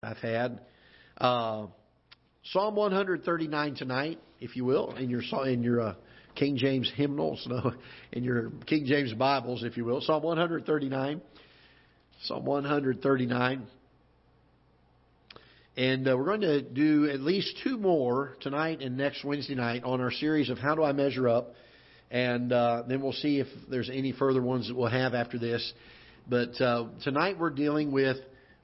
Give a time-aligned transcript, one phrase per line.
[0.00, 0.60] I've had.
[1.20, 1.66] Uh,
[2.52, 5.94] Psalm 139 tonight, if you will, in your in your uh,
[6.36, 7.72] King James hymnals, no,
[8.12, 10.00] in your King James Bibles, if you will.
[10.00, 11.20] Psalm 139.
[12.22, 13.66] Psalm 139.
[15.76, 19.82] And uh, we're going to do at least two more tonight and next Wednesday night
[19.82, 21.54] on our series of How Do I Measure Up?
[22.12, 25.72] And uh, then we'll see if there's any further ones that we'll have after this.
[26.28, 28.18] But uh, tonight we're dealing with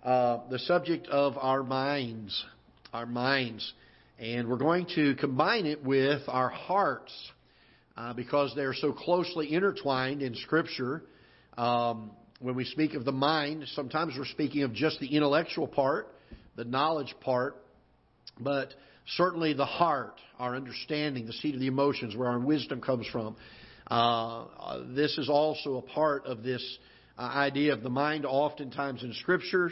[0.05, 2.45] uh, the subject of our minds.
[2.93, 3.73] Our minds.
[4.19, 7.13] And we're going to combine it with our hearts
[7.97, 11.03] uh, because they're so closely intertwined in Scripture.
[11.57, 12.11] Um,
[12.41, 16.09] when we speak of the mind, sometimes we're speaking of just the intellectual part,
[16.57, 17.57] the knowledge part,
[18.39, 18.75] but
[19.17, 23.37] certainly the heart, our understanding, the seat of the emotions, where our wisdom comes from.
[23.87, 26.79] Uh, this is also a part of this
[27.19, 29.71] idea of the mind, oftentimes in Scripture.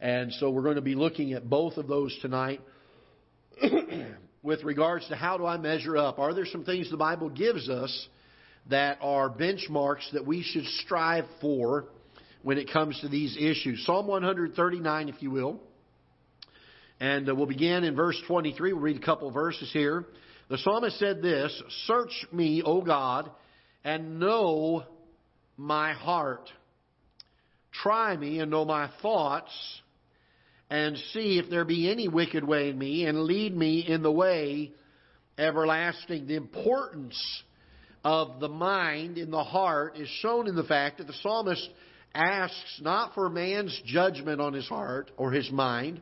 [0.00, 2.60] And so we're going to be looking at both of those tonight.
[4.42, 7.68] With regards to how do I measure up, are there some things the Bible gives
[7.68, 8.08] us
[8.70, 11.86] that are benchmarks that we should strive for
[12.42, 13.84] when it comes to these issues?
[13.84, 15.60] Psalm 139, if you will.
[17.00, 18.72] And uh, we'll begin in verse 23.
[18.72, 20.06] We'll read a couple verses here.
[20.48, 23.30] The psalmist said this Search me, O God,
[23.84, 24.84] and know
[25.56, 26.50] my heart.
[27.82, 29.52] Try me and know my thoughts
[30.68, 34.12] and see if there be any wicked way in me, and lead me in the
[34.12, 34.70] way
[35.36, 36.26] everlasting.
[36.26, 37.18] The importance
[38.04, 41.68] of the mind in the heart is shown in the fact that the psalmist
[42.14, 46.00] asks not for man's judgment on his heart or his mind,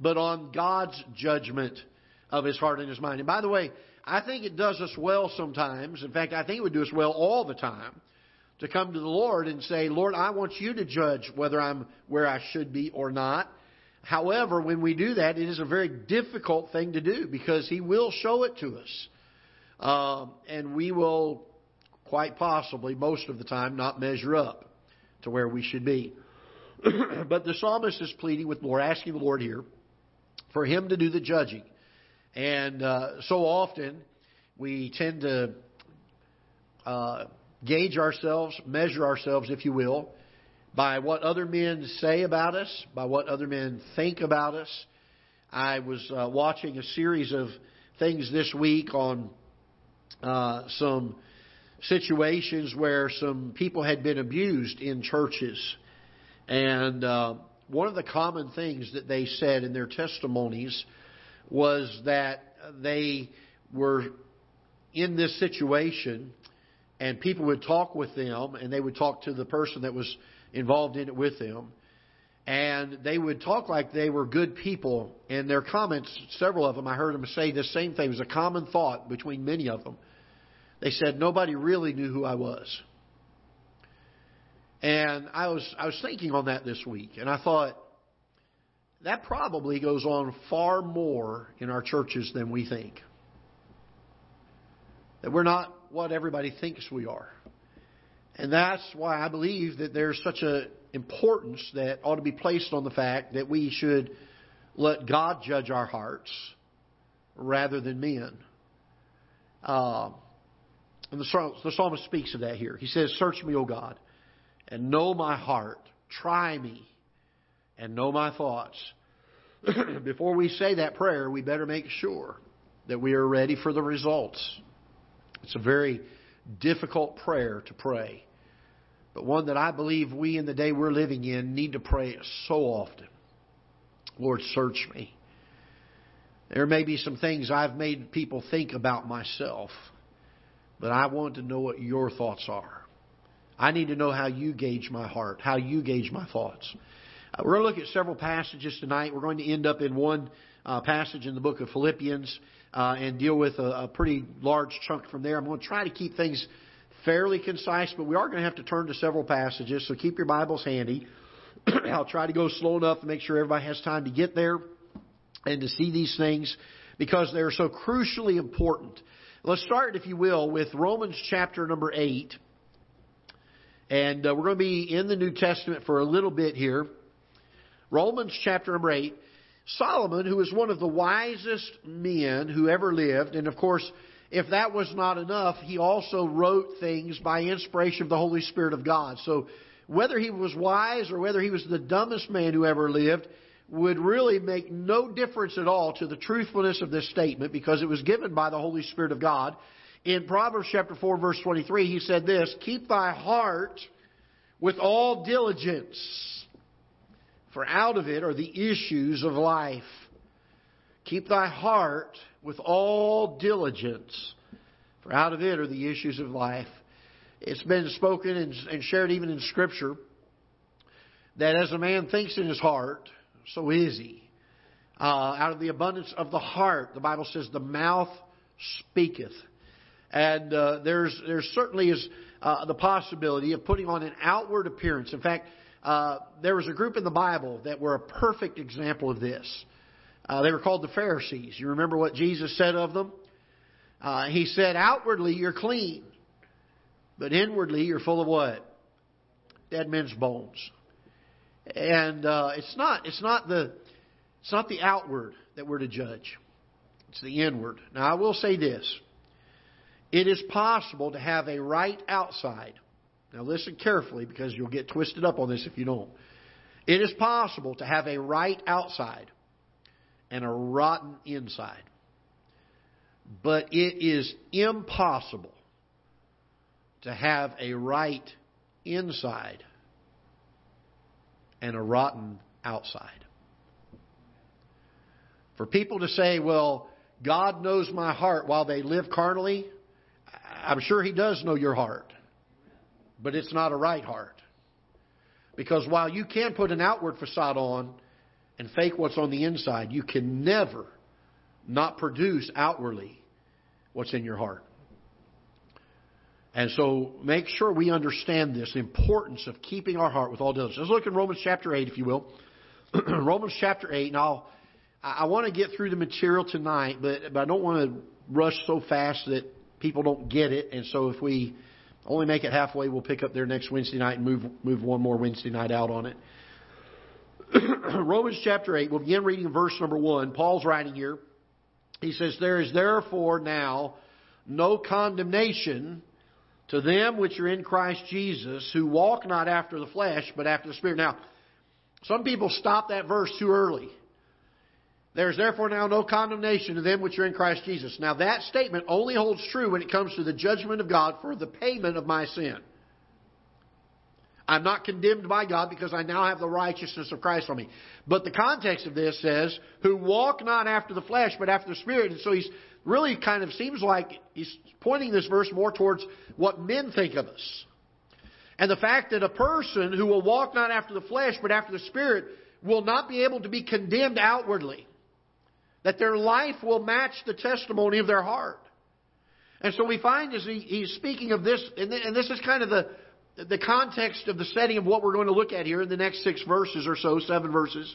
[0.00, 1.78] but on God's judgment
[2.30, 3.20] of his heart and his mind.
[3.20, 3.72] And by the way,
[4.04, 6.02] I think it does us well sometimes.
[6.02, 8.00] In fact, I think it would do us well all the time
[8.60, 11.86] to come to the Lord and say, Lord, I want you to judge whether I'm
[12.08, 13.48] where I should be or not.
[14.02, 17.80] However, when we do that, it is a very difficult thing to do because He
[17.80, 19.08] will show it to us.
[19.80, 21.42] Um, and we will,
[22.04, 24.64] quite possibly, most of the time, not measure up
[25.22, 26.14] to where we should be.
[27.28, 29.64] but the psalmist is pleading with the Lord, asking the Lord here
[30.52, 31.62] for Him to do the judging.
[32.34, 34.02] And uh, so often,
[34.56, 35.54] we tend to
[36.86, 37.24] uh,
[37.64, 40.08] gauge ourselves, measure ourselves, if you will,
[40.74, 44.86] by what other men say about us, by what other men think about us.
[45.50, 47.48] I was uh, watching a series of
[47.98, 49.30] things this week on
[50.22, 51.16] uh, some
[51.82, 55.76] situations where some people had been abused in churches.
[56.46, 57.34] And uh,
[57.68, 60.84] one of the common things that they said in their testimonies
[61.50, 62.40] was that
[62.80, 63.30] they
[63.72, 64.04] were
[64.92, 66.32] in this situation
[67.00, 70.16] and people would talk with them and they would talk to the person that was
[70.52, 71.72] involved in it with them.
[72.46, 75.14] And they would talk like they were good people.
[75.28, 78.06] And their comments, several of them, I heard them say the same thing.
[78.06, 79.98] It was a common thought between many of them.
[80.80, 82.82] They said, nobody really knew who I was.
[84.80, 87.12] And I was, I was thinking on that this week.
[87.18, 87.76] And I thought,
[89.04, 92.94] that probably goes on far more in our churches than we think.
[95.22, 97.28] That we're not what everybody thinks we are.
[98.36, 102.72] And that's why I believe that there's such an importance that ought to be placed
[102.72, 104.10] on the fact that we should
[104.76, 106.30] let God judge our hearts
[107.36, 108.38] rather than men.
[109.62, 110.10] Uh,
[111.10, 112.76] and the, the psalmist speaks of that here.
[112.76, 113.98] He says, Search me, O God,
[114.68, 115.80] and know my heart.
[116.08, 116.86] Try me
[117.76, 118.76] and know my thoughts.
[120.04, 122.36] Before we say that prayer, we better make sure
[122.88, 124.60] that we are ready for the results.
[125.42, 126.00] It's a very
[126.60, 128.24] difficult prayer to pray
[129.18, 132.16] but one that I believe we in the day we're living in need to pray
[132.46, 133.08] so often.
[134.16, 135.12] Lord, search me.
[136.54, 139.70] There may be some things I've made people think about myself,
[140.78, 142.82] but I want to know what your thoughts are.
[143.58, 146.72] I need to know how you gauge my heart, how you gauge my thoughts.
[147.34, 149.12] Uh, we're going to look at several passages tonight.
[149.12, 150.30] We're going to end up in one
[150.64, 152.38] uh, passage in the book of Philippians
[152.74, 155.38] uh, and deal with a, a pretty large chunk from there.
[155.38, 156.46] I'm going to try to keep things
[157.04, 160.18] fairly concise, but we are going to have to turn to several passages, so keep
[160.18, 161.06] your Bibles handy.
[161.86, 164.58] I'll try to go slow enough to make sure everybody has time to get there
[165.46, 166.54] and to see these things
[166.98, 169.00] because they're so crucially important.
[169.44, 172.34] Let's start, if you will, with Romans chapter number 8.
[173.88, 176.86] And uh, we're going to be in the New Testament for a little bit here.
[177.90, 179.14] Romans chapter number 8.
[179.76, 183.90] Solomon, who was one of the wisest men who ever lived, and of course,
[184.30, 188.72] if that was not enough, he also wrote things by inspiration of the Holy Spirit
[188.72, 189.18] of God.
[189.24, 189.48] So
[189.86, 193.26] whether he was wise or whether he was the dumbest man who ever lived,
[193.70, 197.88] would really make no difference at all to the truthfulness of this statement because it
[197.88, 199.56] was given by the Holy Spirit of God.
[200.04, 203.78] In Proverbs chapter 4 verse 23, he said this, Keep thy heart
[204.60, 205.98] with all diligence,
[207.58, 209.82] for out of it are the issues of life.
[211.06, 214.34] Keep thy heart with all diligence,
[215.02, 216.68] for out of it are the issues of life.
[217.40, 219.96] It's been spoken and shared even in Scripture
[221.38, 223.08] that as a man thinks in his heart,
[223.54, 224.22] so is he.
[225.00, 225.04] Uh,
[225.36, 228.16] out of the abundance of the heart, the Bible says, the mouth
[228.78, 229.34] speaketh.
[230.12, 232.08] And uh, there's there certainly is
[232.40, 235.12] uh, the possibility of putting on an outward appearance.
[235.12, 235.48] In fact,
[235.82, 239.64] uh, there was a group in the Bible that were a perfect example of this.
[240.28, 241.54] Uh, they were called the Pharisees.
[241.58, 243.12] You remember what Jesus said of them?
[244.00, 246.04] Uh, he said, "Outwardly you're clean,
[247.18, 248.64] but inwardly you're full of what?
[249.70, 250.70] Dead men's bones."
[251.74, 253.72] And uh, it's not it's not the
[254.40, 256.38] it's not the outward that we're to judge.
[257.10, 257.80] It's the inward.
[257.94, 259.00] Now I will say this.
[260.10, 262.74] It is possible to have a right outside.
[263.32, 266.08] Now listen carefully because you'll get twisted up on this if you don't.
[266.86, 269.30] It is possible to have a right outside
[270.30, 271.82] and a rotten inside.
[273.42, 275.52] But it is impossible
[277.02, 278.24] to have a right
[278.84, 279.62] inside
[281.60, 283.24] and a rotten outside.
[285.58, 286.88] For people to say, well,
[287.22, 289.66] God knows my heart while they live carnally,
[290.64, 292.12] I'm sure He does know your heart.
[293.20, 294.40] But it's not a right heart.
[295.56, 297.92] Because while you can put an outward facade on
[298.58, 300.86] and fake what's on the inside, you can never
[301.66, 303.20] not produce outwardly
[303.92, 304.64] what's in your heart.
[306.54, 310.78] And so make sure we understand this importance of keeping our heart with all diligence.
[310.78, 312.26] Let's look in Romans chapter 8, if you will.
[313.06, 314.46] Romans chapter 8, and I'll,
[315.02, 318.54] I want to get through the material tonight, but, but I don't want to rush
[318.66, 319.44] so fast that
[319.78, 320.72] people don't get it.
[320.72, 321.54] And so if we
[322.08, 325.00] only make it halfway, we'll pick up there next Wednesday night and move, move one
[325.00, 326.16] more Wednesday night out on it.
[327.94, 330.32] Romans chapter 8, we'll begin reading verse number 1.
[330.32, 331.18] Paul's writing here.
[332.00, 333.94] He says, There is therefore now
[334.46, 336.02] no condemnation
[336.68, 340.68] to them which are in Christ Jesus, who walk not after the flesh, but after
[340.68, 340.96] the Spirit.
[340.96, 341.16] Now,
[342.04, 343.88] some people stop that verse too early.
[345.18, 347.96] There is therefore now no condemnation to them which are in Christ Jesus.
[347.98, 351.34] Now, that statement only holds true when it comes to the judgment of God for
[351.34, 352.58] the payment of my sin.
[354.46, 357.68] I'm not condemned by God because I now have the righteousness of Christ on me.
[358.06, 361.74] But the context of this says, who walk not after the flesh, but after the
[361.80, 362.12] Spirit.
[362.12, 362.48] And so he's
[362.84, 366.06] really kind of seems like he's pointing this verse more towards
[366.36, 367.64] what men think of us.
[368.56, 371.72] And the fact that a person who will walk not after the flesh, but after
[371.72, 372.26] the Spirit,
[372.62, 374.84] will not be able to be condemned outwardly.
[375.84, 378.58] That their life will match the testimony of their heart.
[379.60, 382.70] And so we find as he, he's speaking of this, and this is kind of
[382.70, 385.88] the, the context of the setting of what we're going to look at here in
[385.88, 387.94] the next six verses or so, seven verses.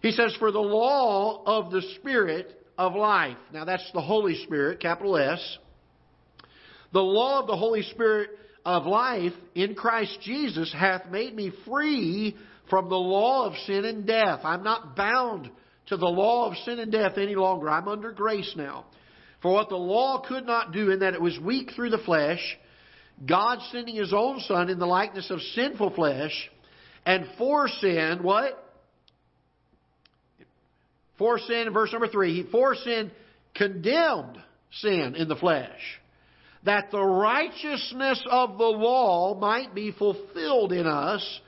[0.00, 3.36] He says, For the law of the Spirit of life.
[3.52, 5.58] Now that's the Holy Spirit, capital S.
[6.92, 8.30] The law of the Holy Spirit
[8.64, 12.36] of life in Christ Jesus hath made me free
[12.70, 14.40] from the law of sin and death.
[14.44, 15.50] I'm not bound
[15.86, 17.68] to the law of sin and death any longer.
[17.68, 18.86] I'm under grace now.
[19.42, 22.40] For what the law could not do in that it was weak through the flesh,
[23.26, 26.50] God sending His own Son in the likeness of sinful flesh,
[27.04, 28.58] and for sin, what?
[31.18, 33.10] For sin, in verse number three, he for sin
[33.54, 34.38] condemned
[34.72, 36.00] sin in the flesh,
[36.64, 41.40] that the righteousness of the law might be fulfilled in us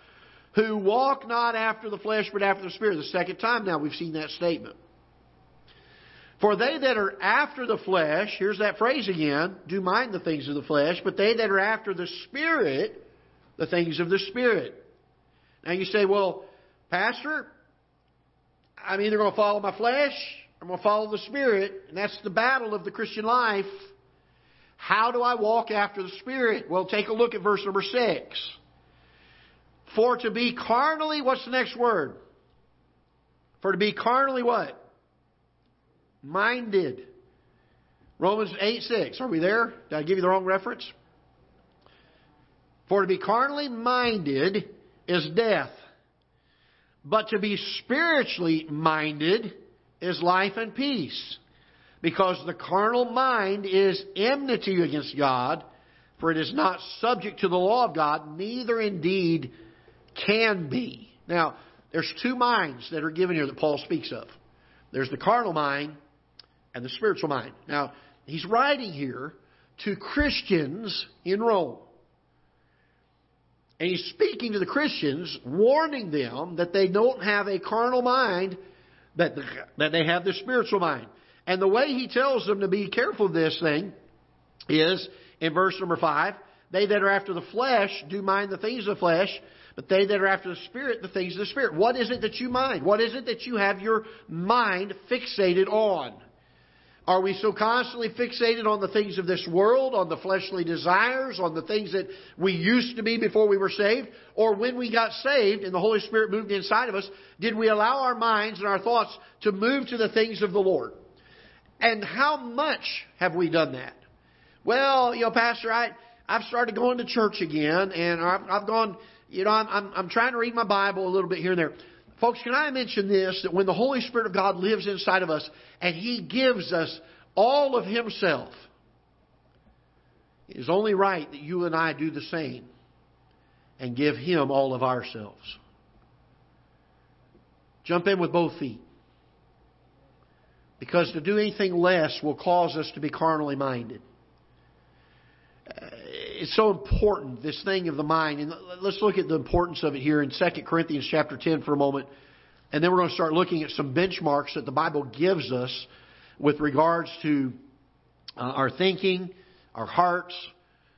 [0.54, 2.96] who walk not after the flesh but after the Spirit.
[2.96, 4.76] The second time now we've seen that statement.
[6.40, 10.49] For they that are after the flesh, here's that phrase again, do mind the things
[10.49, 13.02] of the flesh, but they that are after the Spirit,
[13.56, 14.75] the things of the Spirit.
[15.64, 16.44] Now you say, well,
[16.90, 17.46] Pastor,
[18.76, 20.12] I'm either going to follow my flesh
[20.61, 21.73] or I'm going to follow the Spirit.
[21.88, 23.64] And that's the battle of the Christian life.
[24.76, 26.68] How do I walk after the Spirit?
[26.68, 28.50] Well, take a look at verse number 6.
[29.94, 32.16] For to be carnally, what's the next word?
[33.62, 34.80] For to be carnally what?
[36.22, 37.02] Minded.
[38.18, 39.20] Romans 8 6.
[39.20, 39.74] Are we there?
[39.90, 40.84] Did I give you the wrong reference?
[42.88, 44.68] For to be carnally minded
[45.08, 45.70] is death.
[47.04, 49.52] But to be spiritually minded
[50.00, 51.38] is life and peace.
[52.02, 55.64] Because the carnal mind is enmity against God,
[56.20, 59.52] for it is not subject to the law of God, neither indeed
[60.26, 61.09] can be.
[61.26, 61.56] Now,
[61.92, 64.26] there's two minds that are given here that Paul speaks of.
[64.92, 65.97] There's the carnal mind
[66.75, 67.52] and the spiritual mind.
[67.68, 67.92] Now,
[68.26, 69.35] he's writing here
[69.85, 71.78] to Christians in Rome.
[73.80, 78.56] And he's speaking to the Christians, warning them that they don't have a carnal mind,
[79.16, 79.35] that,
[79.78, 81.06] that they have the spiritual mind.
[81.47, 83.92] And the way he tells them to be careful of this thing
[84.68, 85.09] is
[85.40, 86.35] in verse number 5
[86.71, 89.28] They that are after the flesh do mind the things of the flesh,
[89.76, 91.75] but they that are after the Spirit, the things of the Spirit.
[91.75, 92.85] What is it that you mind?
[92.85, 96.14] What is it that you have your mind fixated on?
[97.07, 101.38] Are we so constantly fixated on the things of this world, on the fleshly desires,
[101.38, 104.09] on the things that we used to be before we were saved?
[104.35, 107.07] Or when we got saved and the Holy Spirit moved inside of us,
[107.40, 110.61] did we allow our minds and our thoughts to move to the things of the
[110.61, 110.93] Lord?
[111.78, 113.95] And how much have we done that?
[114.64, 115.90] Well, you know, Pastor, I,
[116.26, 118.97] I've started going to church again and I've, I've gone,
[119.35, 121.59] you know, I'm, I'm, I'm trying to read my Bible a little bit here and
[121.59, 121.73] there.
[122.21, 123.41] Folks, can I mention this?
[123.43, 125.49] That when the Holy Spirit of God lives inside of us
[125.81, 127.00] and He gives us
[127.35, 128.53] all of Himself,
[130.49, 132.64] it is only right that you and I do the same
[133.81, 135.59] and give Him all of ourselves.
[137.83, 138.81] Jump in with both feet.
[140.79, 144.00] Because to do anything less will cause us to be carnally minded.
[146.44, 148.38] It's so important, this thing of the mind.
[148.38, 151.72] And let's look at the importance of it here in 2 Corinthians chapter 10 for
[151.72, 152.06] a moment.
[152.70, 155.86] And then we're going to start looking at some benchmarks that the Bible gives us
[156.38, 157.50] with regards to
[158.36, 159.30] uh, our thinking,
[159.74, 160.34] our hearts.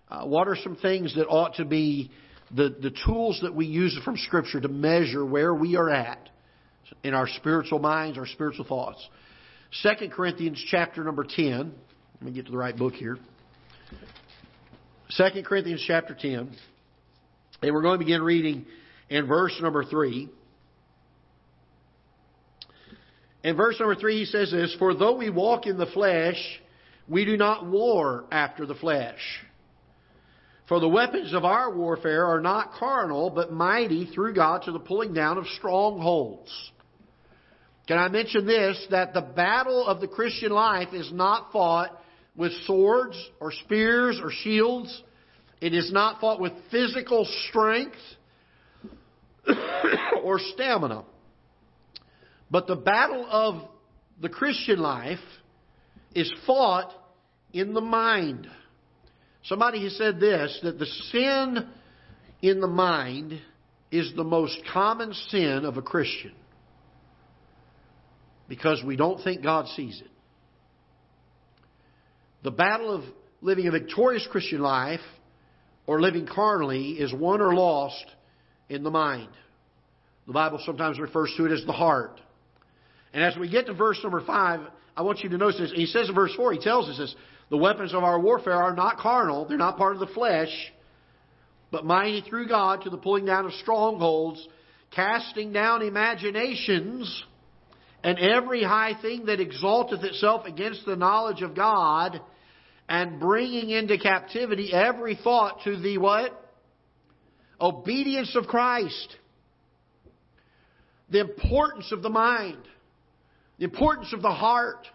[0.08, 2.10] Uh, what are some things that ought to be
[2.50, 6.28] the, the tools that we use from Scripture to measure where we are at
[7.04, 8.98] in our spiritual minds, our spiritual thoughts?
[9.84, 11.72] 2 Corinthians chapter number 10.
[12.14, 13.16] Let me get to the right book here.
[15.10, 16.50] 2 Corinthians chapter 10.
[17.62, 18.66] And we're going to begin reading
[19.08, 20.28] in verse number 3.
[23.44, 26.36] In verse number 3, he says this For though we walk in the flesh,
[27.08, 29.20] we do not war after the flesh.
[30.68, 34.80] For the weapons of our warfare are not carnal, but mighty through God to the
[34.80, 36.50] pulling down of strongholds.
[37.86, 38.84] Can I mention this?
[38.90, 41.96] That the battle of the Christian life is not fought
[42.36, 45.02] with swords or spears or shields.
[45.60, 47.96] It is not fought with physical strength
[50.22, 51.04] or stamina.
[52.50, 53.68] But the battle of
[54.20, 55.18] the Christian life
[56.14, 56.92] is fought
[57.52, 58.48] in the mind.
[59.44, 61.68] Somebody has said this that the sin
[62.42, 63.40] in the mind
[63.90, 66.32] is the most common sin of a Christian
[68.48, 70.10] because we don't think God sees it.
[72.42, 73.04] The battle of
[73.40, 75.00] living a victorious Christian life
[75.86, 78.04] or living carnally is won or lost
[78.68, 79.28] in the mind.
[80.26, 82.20] The Bible sometimes refers to it as the heart.
[83.12, 84.60] And as we get to verse number 5,
[84.96, 85.72] I want you to notice this.
[85.72, 87.14] He says in verse 4, he tells us this
[87.48, 90.50] the weapons of our warfare are not carnal, they're not part of the flesh,
[91.70, 94.46] but mighty through God to the pulling down of strongholds,
[94.90, 97.24] casting down imaginations
[98.06, 102.20] and every high thing that exalteth itself against the knowledge of God
[102.88, 106.30] and bringing into captivity every thought to the what?
[107.60, 109.16] Obedience of Christ.
[111.10, 112.62] The importance of the mind.
[113.58, 114.86] The importance of the heart.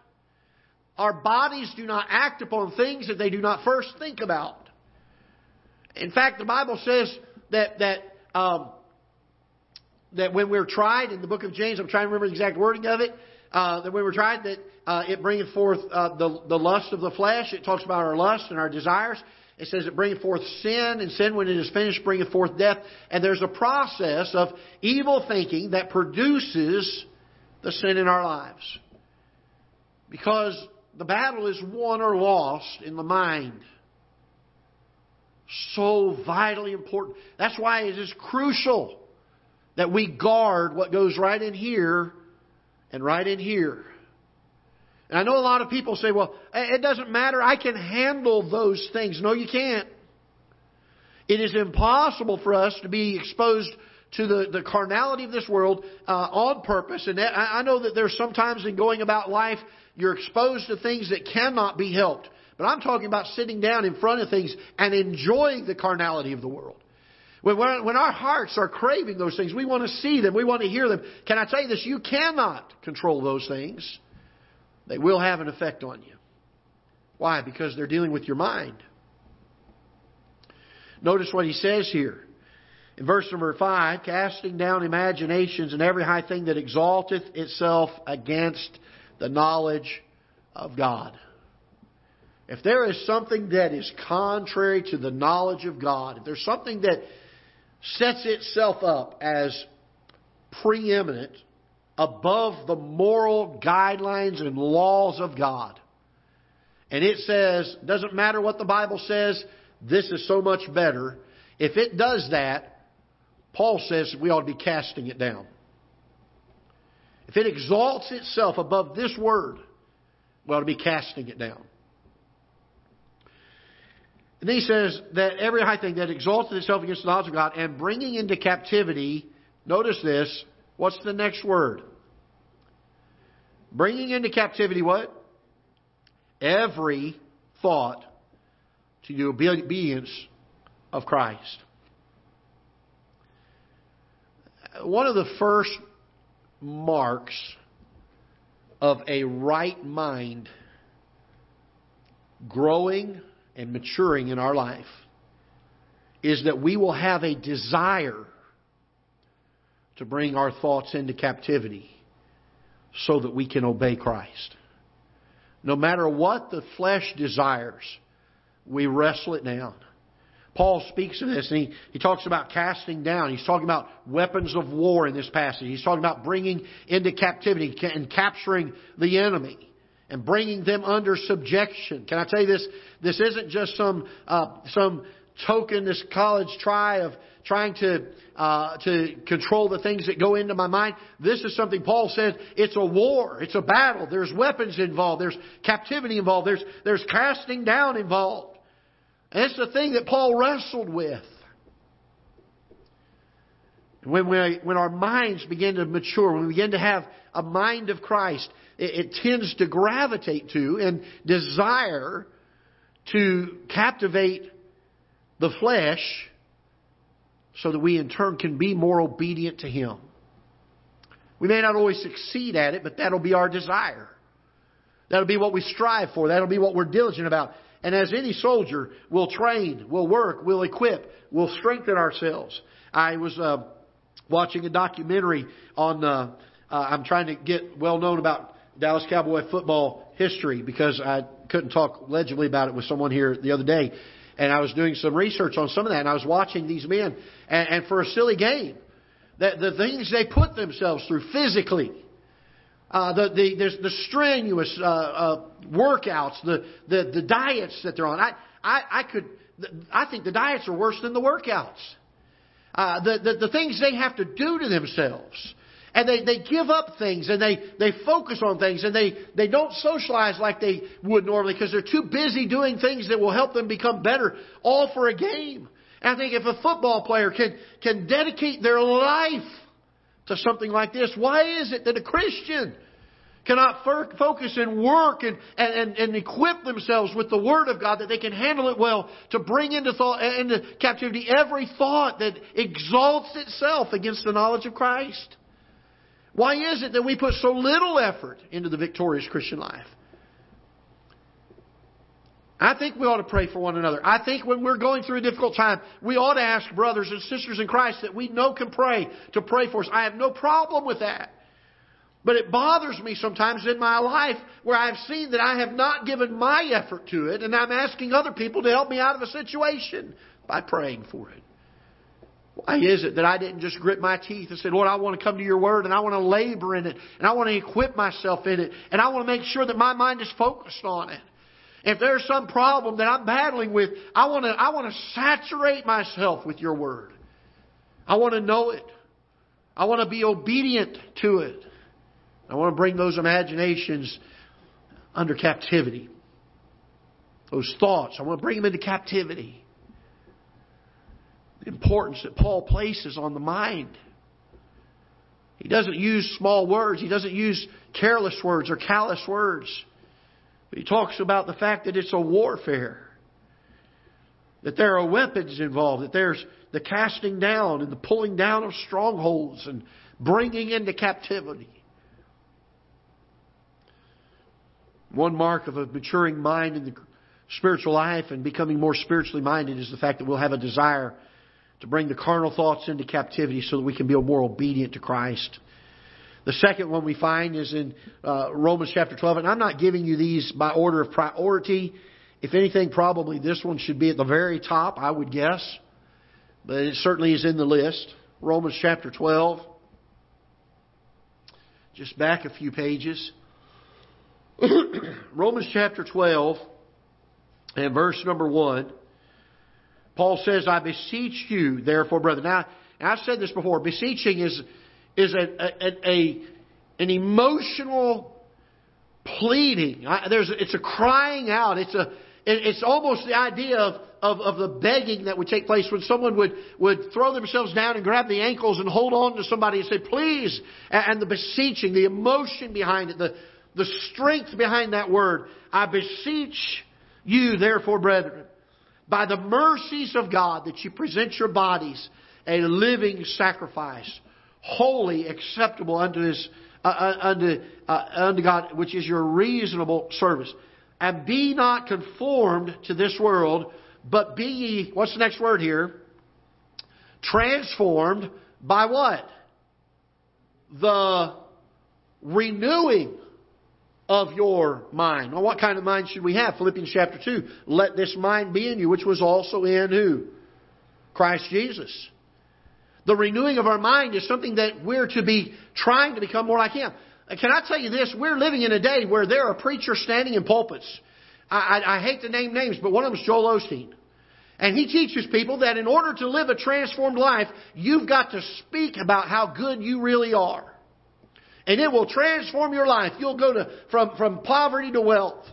[0.97, 4.69] Our bodies do not act upon things that they do not first think about.
[5.97, 7.13] In fact, the Bible says
[7.49, 7.99] that that
[8.33, 8.69] um,
[10.13, 12.57] that when we're tried in the book of James, I'm trying to remember the exact
[12.57, 13.11] wording of it,
[13.51, 17.01] uh, that when we're tried, that uh, it bringeth forth uh, the, the lust of
[17.01, 17.53] the flesh.
[17.53, 19.21] It talks about our lust and our desires.
[19.57, 22.77] It says it bringeth forth sin, and sin, when it is finished, bringeth forth death.
[23.09, 24.49] And there's a process of
[24.81, 27.05] evil thinking that produces
[27.61, 28.79] the sin in our lives.
[30.09, 30.57] Because
[30.97, 33.59] the battle is won or lost in the mind.
[35.75, 37.17] So vitally important.
[37.37, 39.00] That's why it is crucial
[39.77, 42.11] that we guard what goes right in here
[42.91, 43.85] and right in here.
[45.09, 47.41] And I know a lot of people say, well, it doesn't matter.
[47.41, 49.19] I can handle those things.
[49.21, 49.87] No, you can't.
[51.27, 53.69] It is impossible for us to be exposed
[54.13, 57.07] to the, the carnality of this world uh, on purpose.
[57.07, 59.59] And I, I know that there's sometimes in going about life,
[59.95, 62.29] you're exposed to things that cannot be helped.
[62.57, 66.41] But I'm talking about sitting down in front of things and enjoying the carnality of
[66.41, 66.77] the world.
[67.41, 70.61] When, when our hearts are craving those things, we want to see them, we want
[70.61, 71.01] to hear them.
[71.25, 71.83] Can I tell you this?
[71.85, 73.99] You cannot control those things.
[74.87, 76.13] They will have an effect on you.
[77.17, 77.41] Why?
[77.41, 78.75] Because they're dealing with your mind.
[81.01, 82.19] Notice what he says here.
[82.97, 88.77] In verse number 5, casting down imaginations and every high thing that exalteth itself against
[89.17, 90.03] the knowledge
[90.55, 91.17] of God.
[92.47, 96.81] If there is something that is contrary to the knowledge of God, if there's something
[96.81, 97.01] that
[97.83, 99.65] sets itself up as
[100.61, 101.31] preeminent
[101.97, 105.79] above the moral guidelines and laws of God,
[106.89, 109.43] and it says, doesn't matter what the Bible says,
[109.81, 111.17] this is so much better.
[111.57, 112.81] If it does that,
[113.53, 115.47] Paul says we ought to be casting it down.
[117.27, 119.57] If it exalts itself above this word,
[120.45, 121.63] we ought to be casting it down.
[124.41, 127.53] And he says that every high thing that exalted itself against the knowledge of God
[127.55, 129.27] and bringing into captivity,
[129.65, 130.43] notice this,
[130.77, 131.81] what's the next word?
[133.71, 135.13] Bringing into captivity what?
[136.41, 137.15] Every
[137.61, 138.03] thought
[139.07, 140.09] to the obedience
[140.91, 141.59] of Christ.
[144.83, 145.71] one of the first
[146.59, 147.35] marks
[148.79, 150.49] of a right mind
[152.47, 153.21] growing
[153.55, 154.85] and maturing in our life
[156.23, 158.25] is that we will have a desire
[159.97, 161.89] to bring our thoughts into captivity
[163.05, 164.55] so that we can obey Christ.
[165.63, 167.83] No matter what the flesh desires,
[168.65, 169.75] we wrestle it down.
[170.53, 173.31] Paul speaks of this and he, he talks about casting down.
[173.31, 175.67] He's talking about weapons of war in this passage.
[175.67, 179.70] He's talking about bringing into captivity and capturing the enemy
[180.11, 182.05] and bringing them under subjection.
[182.05, 182.67] Can I tell you this?
[183.01, 185.05] This isn't just some, uh, some
[185.47, 187.13] token, this college try of
[187.45, 190.95] trying to, uh, to control the things that go into my mind.
[191.19, 193.41] This is something Paul said, it's a war.
[193.41, 194.05] It's a battle.
[194.11, 195.21] There's weapons involved.
[195.21, 196.45] There's captivity involved.
[196.45, 198.57] There's, there's casting down involved.
[199.31, 201.23] And it's the thing that Paul wrestled with.
[204.03, 207.89] When, we, when our minds begin to mature, when we begin to have a mind
[207.89, 212.25] of Christ, it, it tends to gravitate to and desire
[213.11, 214.51] to captivate
[215.39, 216.29] the flesh
[217.61, 219.97] so that we in turn can be more obedient to Him.
[221.39, 224.09] We may not always succeed at it, but that'll be our desire.
[225.09, 226.29] That'll be what we strive for.
[226.29, 227.51] That'll be what we're diligent about.
[227.83, 232.59] And as any soldier, we'll train, we'll work, we'll equip, we'll strengthen ourselves.
[232.93, 233.63] I was uh,
[234.29, 236.03] watching a documentary on.
[236.03, 236.35] Uh,
[236.69, 241.71] uh, I'm trying to get well known about Dallas Cowboy football history because I couldn't
[241.71, 243.91] talk legibly about it with someone here the other day,
[244.37, 246.87] and I was doing some research on some of that, and I was watching these
[246.87, 247.15] men,
[247.49, 248.77] and, and for a silly game,
[249.39, 251.91] that the things they put themselves through physically
[252.91, 258.05] uh, the, the, there's the strenuous uh, uh, workouts, the, the, the diets that they're
[258.05, 258.19] on.
[258.19, 259.25] I, I, I could,
[259.91, 261.79] I think the diets are worse than the workouts.
[262.73, 265.53] Uh, the, the, the things they have to do to themselves.
[265.93, 269.49] And they, they give up things and they, they focus on things and they, they
[269.49, 273.53] don't socialize like they would normally because they're too busy doing things that will help
[273.53, 275.67] them become better, all for a game.
[276.01, 279.41] And I think if a football player can, can dedicate their life
[280.27, 281.11] to something like this.
[281.17, 282.73] Why is it that a Christian
[283.45, 288.07] cannot focus and work and, and, and equip themselves with the Word of God that
[288.07, 292.33] they can handle it well to bring into, thought, uh, into captivity every thought that
[292.55, 295.37] exalts itself against the knowledge of Christ?
[296.33, 299.87] Why is it that we put so little effort into the victorious Christian life?
[302.59, 303.99] I think we ought to pray for one another.
[304.03, 307.19] I think when we're going through a difficult time, we ought to ask brothers and
[307.23, 309.89] sisters in Christ that we know can pray to pray for us.
[309.91, 311.31] I have no problem with that.
[312.23, 316.05] But it bothers me sometimes in my life where I've seen that I have not
[316.05, 319.21] given my effort to it and I'm asking other people to help me out of
[319.23, 320.13] a situation
[320.47, 321.41] by praying for it.
[322.53, 325.19] Why is it that I didn't just grit my teeth and say, Lord, I want
[325.19, 327.47] to come to your word and I want to labor in it and I want
[327.49, 330.31] to equip myself in it and I want to make sure that my mind is
[330.37, 331.21] focused on it.
[331.83, 335.85] If there's some problem that I'm battling with, I want to, I want to saturate
[335.85, 337.13] myself with your word.
[338.05, 338.83] I want to know it.
[339.75, 341.65] I want to be obedient to it.
[342.51, 344.19] I want to bring those imaginations
[345.15, 346.09] under captivity.
[347.49, 349.63] Those thoughts, I want to bring them into captivity.
[351.63, 353.97] The importance that Paul places on the mind.
[355.59, 356.99] He doesn't use small words.
[356.99, 357.65] He doesn't use
[357.97, 359.69] careless words or callous words.
[360.73, 363.07] He talks about the fact that it's a warfare.
[364.63, 368.73] That there are weapons involved, that there's the casting down and the pulling down of
[368.87, 369.83] strongholds and
[370.19, 371.69] bringing into captivity.
[375.13, 376.93] One mark of a maturing mind in the
[377.57, 381.13] spiritual life and becoming more spiritually minded is the fact that we'll have a desire
[381.81, 384.99] to bring the carnal thoughts into captivity so that we can be more obedient to
[384.99, 385.59] Christ.
[386.45, 387.93] The second one we find is in
[388.23, 391.93] uh, Romans chapter 12, and I'm not giving you these by order of priority.
[392.41, 395.77] If anything, probably this one should be at the very top, I would guess.
[396.65, 398.07] But it certainly is in the list.
[398.39, 399.59] Romans chapter 12.
[401.93, 403.31] Just back a few pages.
[405.35, 406.57] Romans chapter 12
[407.75, 408.91] and verse number 1.
[410.15, 412.41] Paul says, I beseech you, therefore, brother.
[412.41, 412.65] Now,
[412.99, 413.79] I've said this before.
[413.79, 414.61] Beseeching is,
[415.17, 416.41] is a, a, a
[416.99, 418.35] an emotional
[419.39, 420.05] pleading.
[420.29, 421.77] There's, it's a crying out.
[421.77, 422.11] It's a,
[422.45, 426.35] it's almost the idea of, of, of, the begging that would take place when someone
[426.35, 429.87] would, would throw themselves down and grab the ankles and hold on to somebody and
[429.89, 430.61] say, please.
[430.91, 433.35] And the beseeching, the emotion behind it, the,
[433.75, 435.47] the strength behind that word.
[435.71, 436.55] I beseech
[437.23, 438.45] you, therefore, brethren,
[439.07, 442.09] by the mercies of God, that you present your bodies
[442.47, 444.19] a living sacrifice,
[444.61, 446.49] holy, acceptable unto His,
[446.83, 450.51] uh, uh, unto, uh, unto God, which is your reasonable service.
[450.99, 453.71] And be not conformed to this world,
[454.09, 456.01] but be ye, what's the next word here?
[457.21, 458.29] Transformed
[458.61, 459.27] by what?
[460.79, 461.35] The
[462.21, 463.17] renewing
[464.11, 465.31] of your mind.
[465.31, 466.57] Well, what kind of mind should we have?
[466.57, 467.47] Philippians chapter 2.
[467.65, 470.25] Let this mind be in you, which was also in who?
[471.13, 472.09] Christ Jesus.
[473.05, 476.57] The renewing of our mind is something that we're to be trying to become more
[476.57, 476.91] like Him.
[477.39, 478.13] Can I tell you this?
[478.17, 480.99] We're living in a day where there are preachers standing in pulpits.
[481.49, 483.93] I, I, I hate to name names, but one of them is Joel Osteen.
[484.59, 488.41] And he teaches people that in order to live a transformed life, you've got to
[488.59, 490.70] speak about how good you really are.
[491.71, 493.13] And it will transform your life.
[493.17, 495.45] You'll go to, from, from poverty to wealth.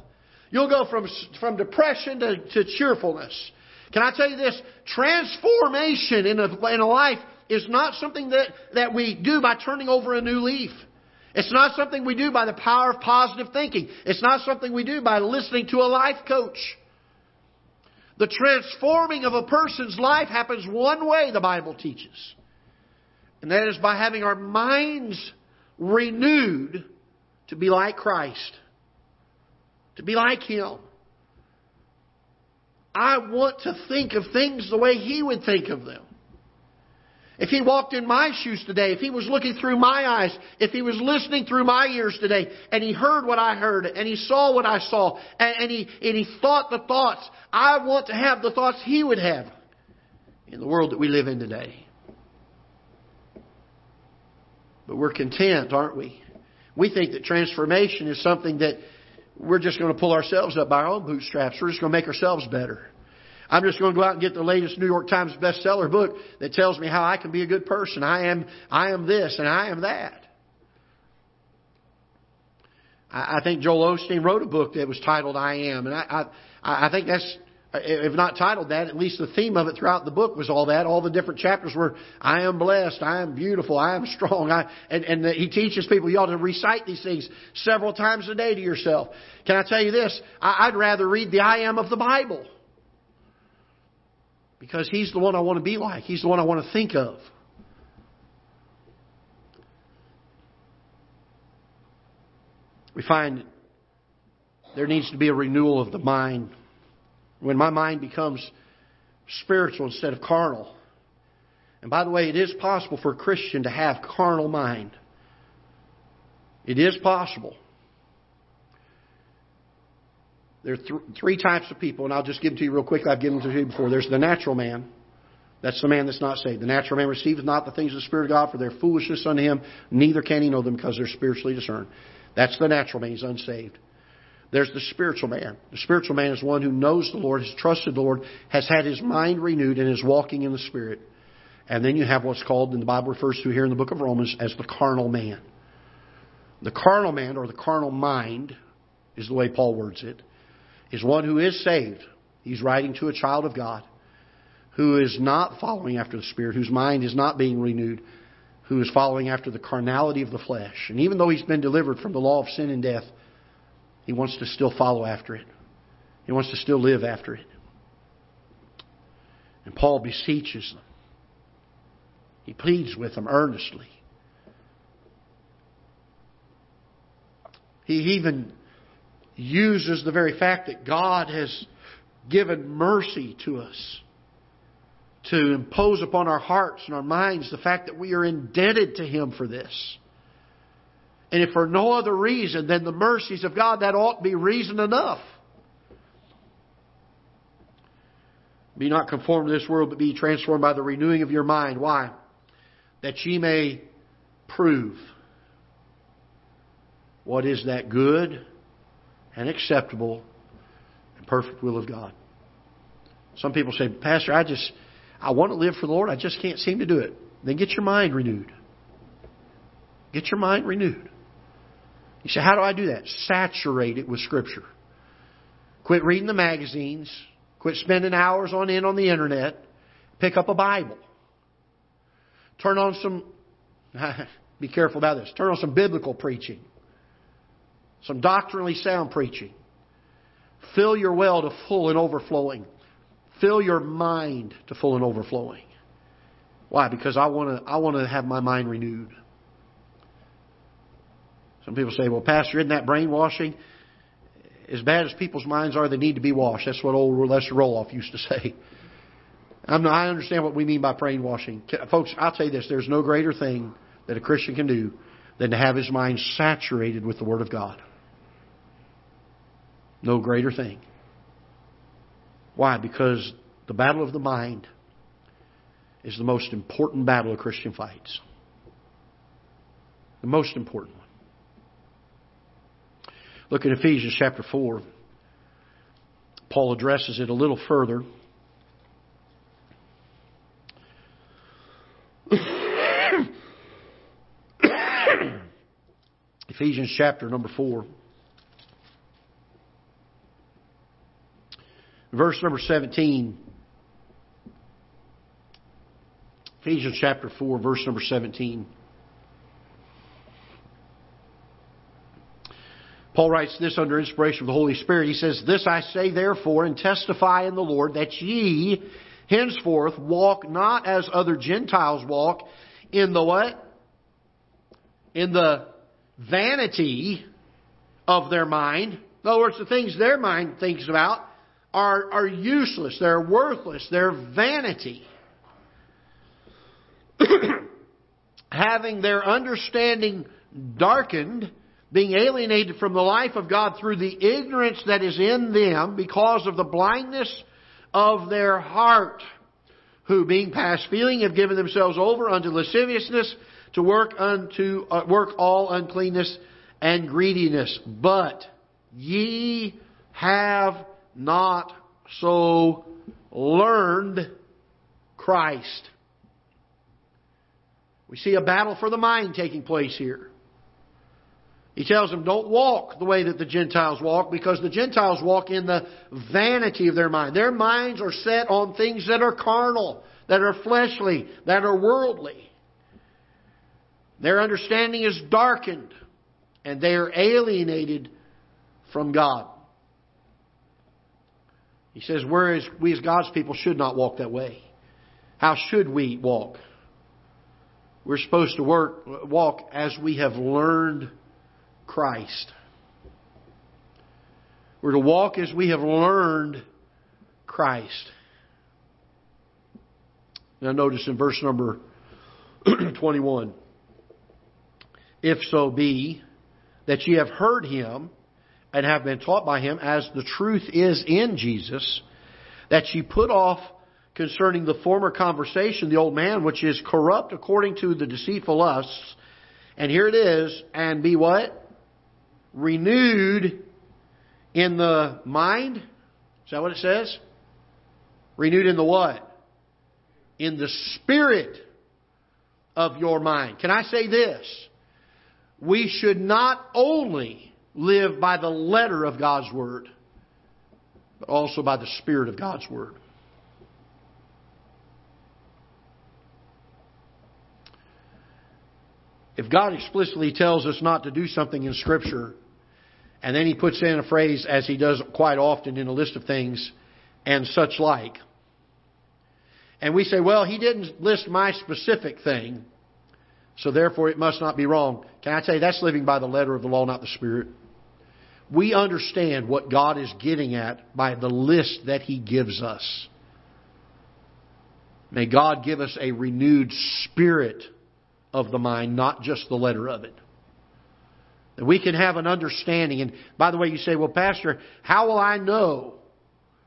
[0.50, 1.06] You'll go from,
[1.38, 3.52] from depression to, to cheerfulness.
[3.92, 4.60] Can I tell you this?
[4.84, 9.88] Transformation in a, in a life is not something that, that we do by turning
[9.88, 10.72] over a new leaf.
[11.36, 13.88] It's not something we do by the power of positive thinking.
[14.04, 16.58] It's not something we do by listening to a life coach.
[18.16, 22.34] The transforming of a person's life happens one way, the Bible teaches.
[23.40, 25.32] And that is by having our minds
[25.78, 26.84] renewed
[27.48, 28.52] to be like Christ,
[29.96, 30.78] to be like Him.
[32.94, 36.02] I want to think of things the way He would think of them.
[37.38, 40.72] If he walked in my shoes today, if he was looking through my eyes, if
[40.72, 44.16] he was listening through my ears today, and he heard what I heard, and he
[44.16, 48.12] saw what I saw, and, and, he, and he thought the thoughts, I want to
[48.12, 49.46] have the thoughts he would have
[50.48, 51.86] in the world that we live in today.
[54.88, 56.20] But we're content, aren't we?
[56.74, 58.78] We think that transformation is something that
[59.36, 61.58] we're just going to pull ourselves up by our own bootstraps.
[61.60, 62.86] We're just going to make ourselves better.
[63.50, 66.16] I'm just going to go out and get the latest New York Times bestseller book
[66.40, 68.02] that tells me how I can be a good person.
[68.02, 70.22] I am, I am this and I am that.
[73.10, 75.86] I, I think Joel Osteen wrote a book that was titled I Am.
[75.86, 76.26] And I,
[76.62, 77.36] I, I think that's,
[77.72, 80.48] Uh, if not titled that, at least the theme of it throughout the book was
[80.48, 80.86] all that.
[80.86, 84.50] All the different chapters were, I am blessed, I am beautiful, I am strong.
[84.50, 88.34] I, and, and he teaches people you ought to recite these things several times a
[88.34, 89.08] day to yourself.
[89.46, 90.18] Can I tell you this?
[90.40, 92.46] I, I'd rather read the I am of the Bible.
[94.58, 96.04] Because He's the one I want to be like.
[96.04, 97.18] He's the one I want to think of.
[102.94, 103.44] We find
[104.74, 106.50] there needs to be a renewal of the mind.
[107.40, 108.48] When my mind becomes
[109.42, 110.74] spiritual instead of carnal.
[111.82, 114.90] And by the way, it is possible for a Christian to have carnal mind.
[116.66, 117.54] It is possible.
[120.64, 122.84] There are th- three types of people, and I'll just give them to you real
[122.84, 123.06] quick.
[123.06, 123.90] I've given them to you before.
[123.90, 124.88] There's the natural man.
[125.62, 126.60] That's the man that's not saved.
[126.60, 129.24] The natural man receiveth not the things of the Spirit of God, for they're foolishness
[129.26, 129.60] unto him.
[129.90, 131.88] Neither can he know them because they're spiritually discerned.
[132.36, 133.10] That's the natural man.
[133.10, 133.78] He's unsaved.
[134.50, 135.56] There's the spiritual man.
[135.70, 138.86] The spiritual man is one who knows the Lord, has trusted the Lord, has had
[138.86, 141.00] his mind renewed, and is walking in the Spirit.
[141.68, 143.90] And then you have what's called, and the Bible refers to here in the book
[143.90, 145.40] of Romans, as the carnal man.
[146.62, 148.56] The carnal man, or the carnal mind,
[149.16, 150.22] is the way Paul words it,
[150.90, 152.02] is one who is saved.
[152.42, 153.84] He's writing to a child of God
[154.76, 158.00] who is not following after the Spirit, whose mind is not being renewed,
[158.68, 160.86] who is following after the carnality of the flesh.
[160.88, 163.02] And even though he's been delivered from the law of sin and death,
[164.08, 165.44] he wants to still follow after it.
[166.24, 167.44] He wants to still live after it.
[169.66, 170.82] And Paul beseeches them.
[172.44, 173.86] He pleads with them earnestly.
[177.84, 178.54] He even
[179.36, 181.66] uses the very fact that God has
[182.30, 184.00] given mercy to us
[185.24, 189.06] to impose upon our hearts and our minds the fact that we are indebted to
[189.06, 189.98] Him for this.
[191.30, 194.34] And if for no other reason than the mercies of God, that ought to be
[194.34, 195.20] reason enough.
[198.78, 201.80] Be not conformed to this world, but be transformed by the renewing of your mind.
[201.80, 202.10] Why?
[203.02, 203.82] That ye may
[204.46, 204.96] prove
[207.24, 208.46] what is that good
[209.36, 210.22] and acceptable
[211.18, 212.12] and perfect will of God.
[213.36, 214.72] Some people say, Pastor, I just,
[215.20, 216.08] I want to live for the Lord.
[216.08, 217.12] I just can't seem to do it.
[217.44, 218.50] Then get your mind renewed.
[220.12, 221.10] Get your mind renewed.
[222.22, 223.06] You say, how do I do that?
[223.06, 224.64] Saturate it with Scripture.
[225.84, 227.10] Quit reading the magazines.
[227.58, 229.56] Quit spending hours on in on the internet.
[230.20, 230.98] Pick up a Bible.
[232.62, 233.24] Turn on some,
[234.60, 236.60] be careful about this, turn on some biblical preaching.
[238.02, 239.52] Some doctrinally sound preaching.
[240.74, 242.64] Fill your well to full and overflowing.
[243.40, 245.64] Fill your mind to full and overflowing.
[246.68, 246.88] Why?
[246.88, 249.10] Because I want to, I want to have my mind renewed.
[251.68, 253.54] Some people say, well, Pastor, isn't that brainwashing?
[254.72, 256.64] As bad as people's minds are, they need to be washed.
[256.64, 258.54] That's what old Lester Roloff used to say.
[259.68, 261.64] Not, i understand what we mean by brainwashing.
[261.90, 263.74] Folks, I'll tell you this there's no greater thing
[264.06, 264.94] that a Christian can do
[265.38, 267.82] than to have his mind saturated with the Word of God.
[270.00, 270.78] No greater thing.
[272.56, 272.78] Why?
[272.78, 273.34] Because
[273.66, 274.66] the battle of the mind
[276.02, 278.22] is the most important battle a Christian fights.
[280.22, 280.97] The most important.
[283.50, 284.82] Look at Ephesians chapter 4.
[286.50, 288.02] Paul addresses it a little further.
[296.48, 297.86] Ephesians chapter number 4.
[302.12, 303.38] Verse number 17.
[306.62, 308.66] Ephesians chapter 4, verse number 17.
[313.18, 315.08] Paul writes this under inspiration of the Holy Spirit.
[315.08, 318.80] He says, This I say therefore and testify in the Lord that ye
[319.28, 322.46] henceforth walk not as other Gentiles walk
[322.92, 323.60] in the what?
[325.14, 325.66] In the
[326.16, 327.24] vanity
[328.06, 328.92] of their mind.
[328.92, 331.26] In other words, the things their mind thinks about
[331.74, 335.02] are, are useless, they're worthless, they're vanity.
[338.52, 340.24] Having their understanding
[340.76, 341.50] darkened,
[341.92, 346.46] being alienated from the life of God through the ignorance that is in them because
[346.46, 347.42] of the blindness
[347.94, 349.22] of their heart,
[350.04, 353.34] who being past feeling have given themselves over unto lasciviousness
[353.74, 356.38] to work unto uh, work all uncleanness
[356.80, 357.78] and greediness.
[357.86, 358.42] But
[358.94, 359.78] ye
[360.12, 360.74] have
[361.14, 361.72] not
[362.20, 362.84] so
[363.30, 364.30] learned
[365.16, 365.90] Christ.
[368.08, 370.27] We see a battle for the mind taking place here.
[371.78, 375.48] He tells them, don't walk the way that the Gentiles walk because the Gentiles walk
[375.48, 375.86] in the
[376.32, 377.36] vanity of their mind.
[377.36, 382.50] Their minds are set on things that are carnal, that are fleshly, that are worldly.
[384.20, 385.94] Their understanding is darkened
[386.64, 388.10] and they are alienated
[388.92, 389.46] from God.
[391.94, 394.64] He says, whereas we as God's people should not walk that way.
[395.36, 396.56] How should we walk?
[398.04, 401.12] We're supposed to work, walk as we have learned
[401.88, 402.52] Christ.
[404.82, 406.62] We're to walk as we have learned
[407.46, 408.12] Christ.
[410.60, 411.80] Now notice in verse number
[413.00, 413.54] 21.
[415.22, 416.22] If so be
[416.86, 418.10] that ye have heard him
[418.72, 422.02] and have been taught by him as the truth is in Jesus,
[422.70, 423.60] that ye put off
[424.14, 429.14] concerning the former conversation the old man which is corrupt according to the deceitful lusts.
[429.76, 431.67] And here it is, and be what?
[432.54, 433.62] Renewed
[434.54, 435.76] in the mind.
[435.76, 437.16] Is that what it says?
[438.36, 439.24] Renewed in the what?
[440.38, 441.56] In the spirit
[442.76, 443.58] of your mind.
[443.58, 444.46] Can I say this?
[445.60, 449.88] We should not only live by the letter of God's Word,
[451.18, 452.94] but also by the Spirit of God's Word.
[459.38, 462.34] If God explicitly tells us not to do something in Scripture,
[463.22, 466.16] and then He puts in a phrase, as He does quite often in a list
[466.16, 466.70] of things,
[467.24, 468.18] and such like,
[469.80, 472.64] and we say, well, He didn't list my specific thing,
[473.56, 475.06] so therefore it must not be wrong.
[475.22, 477.46] Can I tell you, that's living by the letter of the law, not the Spirit
[478.50, 483.08] we understand what God is getting at by the list that He gives us.
[485.10, 486.70] May God give us a renewed
[487.04, 487.62] spirit
[488.38, 490.14] of the mind, not just the letter of it.
[491.56, 493.00] That we can have an understanding.
[493.00, 495.94] And by the way, you say, well, Pastor, how will I know?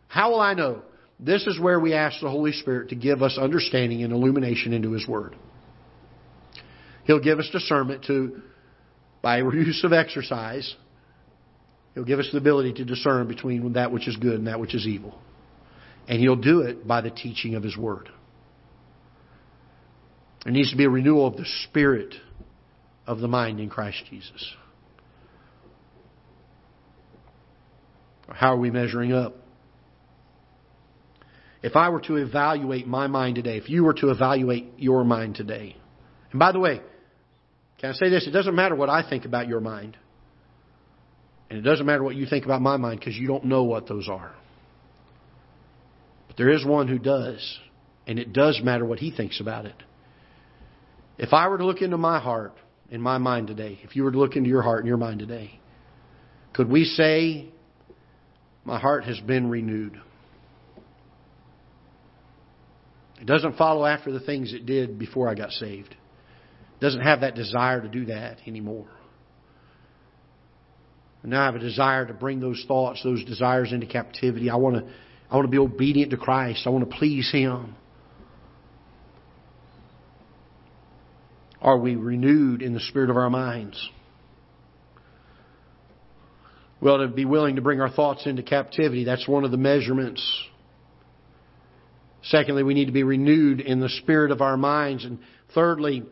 [0.08, 0.82] How will I know?
[1.20, 4.92] This is where we ask the Holy Spirit to give us understanding and illumination into
[4.92, 5.36] His Word.
[7.06, 8.42] He'll give us discernment to,
[9.22, 10.76] by use of exercise,
[11.94, 14.74] He'll give us the ability to discern between that which is good and that which
[14.74, 15.20] is evil.
[16.08, 18.10] And He'll do it by the teaching of His Word.
[20.44, 22.16] There needs to be a renewal of the spirit
[23.06, 24.56] of the mind in Christ Jesus.
[28.28, 29.36] How are we measuring up?
[31.62, 35.36] If I were to evaluate my mind today, if you were to evaluate your mind
[35.36, 35.76] today,
[36.32, 36.82] and by the way,
[37.80, 38.26] can I say this?
[38.26, 39.98] It doesn't matter what I think about your mind.
[41.50, 43.88] And it doesn't matter what you think about my mind because you don't know what
[43.88, 44.34] those are.
[46.28, 47.60] But there is one who does.
[48.08, 49.76] And it does matter what he thinks about it.
[51.22, 52.54] If I were to look into my heart
[52.90, 55.20] and my mind today, if you were to look into your heart and your mind
[55.20, 55.60] today,
[56.52, 57.50] could we say,
[58.66, 60.02] My heart has been renewed?
[63.22, 65.92] It doesn't follow after the things it did before I got saved.
[65.92, 68.88] It doesn't have that desire to do that anymore.
[71.22, 74.50] And now I have a desire to bring those thoughts, those desires into captivity.
[74.50, 74.92] I want to,
[75.30, 76.64] I want to be obedient to Christ.
[76.66, 77.76] I want to please Him.
[81.62, 83.90] Are we renewed in the spirit of our minds?
[86.82, 90.22] Well, to be willing to bring our thoughts into captivity, that's one of the measurements.
[92.24, 95.06] Secondly, we need to be renewed in the spirit of our minds.
[95.06, 95.20] And
[95.54, 96.04] thirdly,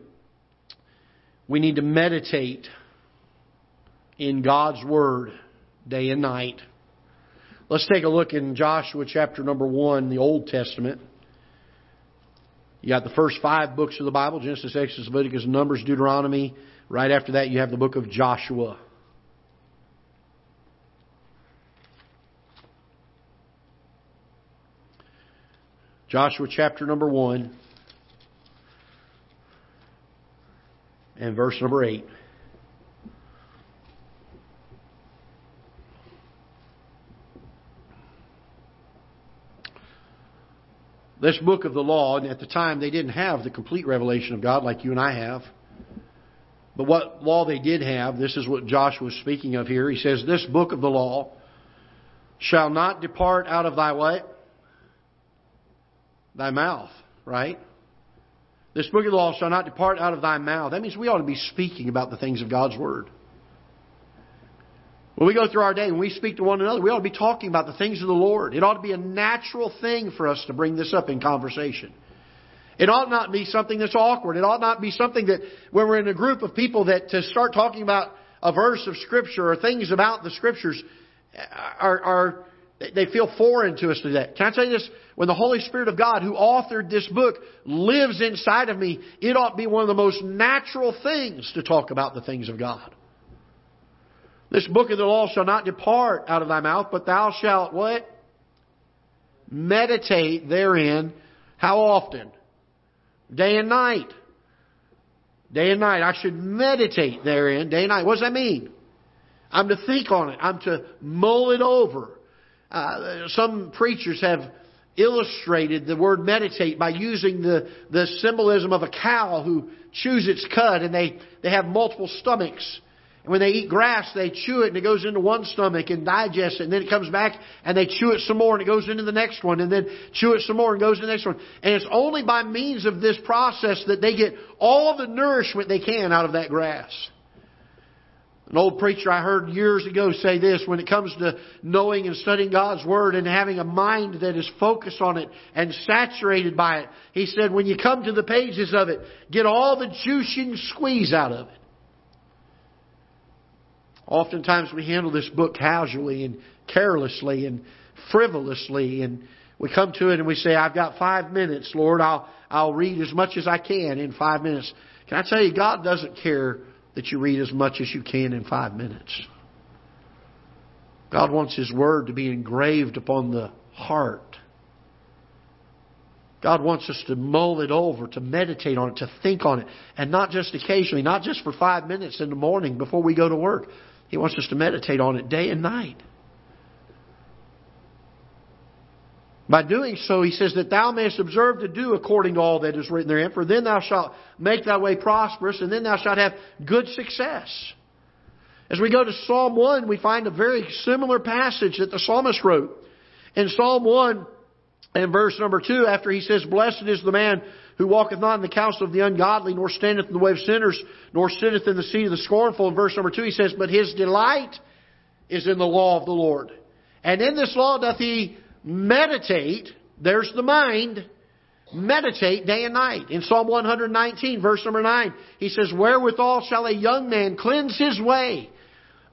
[1.48, 2.68] we need to meditate
[4.18, 5.32] in God's Word
[5.86, 6.60] day and night.
[7.68, 11.00] Let's take a look in Joshua chapter number 1, the Old Testament.
[12.82, 16.54] You got the first five books of the Bible Genesis, Exodus, Leviticus, Numbers, Deuteronomy.
[16.88, 18.78] Right after that, you have the book of Joshua.
[26.08, 27.54] Joshua chapter number 1
[31.20, 32.04] and verse number 8.
[41.20, 44.34] This book of the law, and at the time they didn't have the complete revelation
[44.34, 45.42] of God like you and I have.
[46.76, 49.90] But what law they did have, this is what Joshua is speaking of here.
[49.90, 51.32] He says, This book of the law
[52.38, 54.26] shall not depart out of thy what?
[56.34, 56.90] Thy mouth,
[57.26, 57.58] right?
[58.72, 60.70] This book of the law shall not depart out of thy mouth.
[60.70, 63.10] That means we ought to be speaking about the things of God's Word.
[65.20, 67.02] When we go through our day and we speak to one another, we ought to
[67.02, 68.54] be talking about the things of the Lord.
[68.54, 71.92] It ought to be a natural thing for us to bring this up in conversation.
[72.78, 74.38] It ought not be something that's awkward.
[74.38, 75.40] It ought not be something that
[75.72, 78.96] when we're in a group of people that to start talking about a verse of
[78.96, 80.82] Scripture or things about the Scriptures
[81.36, 81.42] uh,
[81.78, 82.44] are, are
[82.78, 84.32] they feel foreign to us today.
[84.38, 84.88] Can I tell you this?
[85.16, 87.34] When the Holy Spirit of God, who authored this book,
[87.66, 91.62] lives inside of me, it ought to be one of the most natural things to
[91.62, 92.94] talk about the things of God.
[94.50, 97.72] This book of the law shall not depart out of thy mouth, but thou shalt
[97.72, 98.04] what?
[99.50, 101.12] Meditate therein.
[101.56, 102.30] How often?
[103.32, 104.12] Day and night.
[105.52, 106.02] Day and night.
[106.02, 108.04] I should meditate therein, day and night.
[108.04, 108.70] What does that mean?
[109.52, 110.38] I'm to think on it.
[110.40, 112.18] I'm to mull it over.
[112.70, 114.50] Uh, some preachers have
[114.96, 120.46] illustrated the word meditate by using the, the symbolism of a cow who chews its
[120.54, 122.80] cud and they, they have multiple stomachs.
[123.22, 126.06] And when they eat grass, they chew it and it goes into one stomach and
[126.06, 126.64] digests it.
[126.64, 129.02] And then it comes back and they chew it some more and it goes into
[129.02, 129.60] the next one.
[129.60, 131.38] And then chew it some more and goes into the next one.
[131.62, 135.80] And it's only by means of this process that they get all the nourishment they
[135.80, 136.90] can out of that grass.
[138.50, 142.16] An old preacher I heard years ago say this when it comes to knowing and
[142.16, 146.80] studying God's Word and having a mind that is focused on it and saturated by
[146.80, 146.88] it.
[147.12, 150.46] He said, when you come to the pages of it, get all the juice you
[150.46, 151.59] can squeeze out of it.
[154.10, 157.62] Oftentimes we handle this book casually and carelessly and
[158.10, 159.22] frivolously and
[159.58, 163.00] we come to it and we say, I've got five minutes, Lord, I'll, I'll read
[163.00, 164.72] as much as I can in five minutes.
[165.06, 166.60] Can I tell you, God doesn't care
[166.94, 169.22] that you read as much as you can in five minutes.
[171.12, 174.36] God wants His Word to be engraved upon the heart.
[176.42, 179.66] God wants us to mull it over, to meditate on it, to think on it,
[179.96, 183.28] and not just occasionally, not just for five minutes in the morning before we go
[183.28, 183.68] to work.
[184.10, 185.96] He wants us to meditate on it day and night.
[189.48, 192.76] By doing so, he says that thou mayest observe to do according to all that
[192.76, 196.18] is written therein, for then thou shalt make thy way prosperous, and then thou shalt
[196.18, 196.34] have
[196.64, 197.72] good success.
[198.68, 202.44] As we go to Psalm 1, we find a very similar passage that the psalmist
[202.44, 202.76] wrote.
[203.34, 204.26] In Psalm 1
[204.94, 207.42] and verse number 2, after he says, Blessed is the man
[207.80, 210.38] who walketh not in the counsel of the ungodly, nor standeth in the way of
[210.40, 210.78] sinners,
[211.14, 212.68] nor sitteth in the seat of the scornful.
[212.68, 214.54] In verse number 2, he says, But his delight
[215.30, 216.50] is in the law of the Lord.
[217.02, 221.08] And in this law doth he meditate, there's the mind,
[221.72, 223.08] meditate day and night.
[223.08, 227.98] In Psalm 119, verse number 9, he says, Wherewithal shall a young man cleanse his
[227.98, 228.50] way?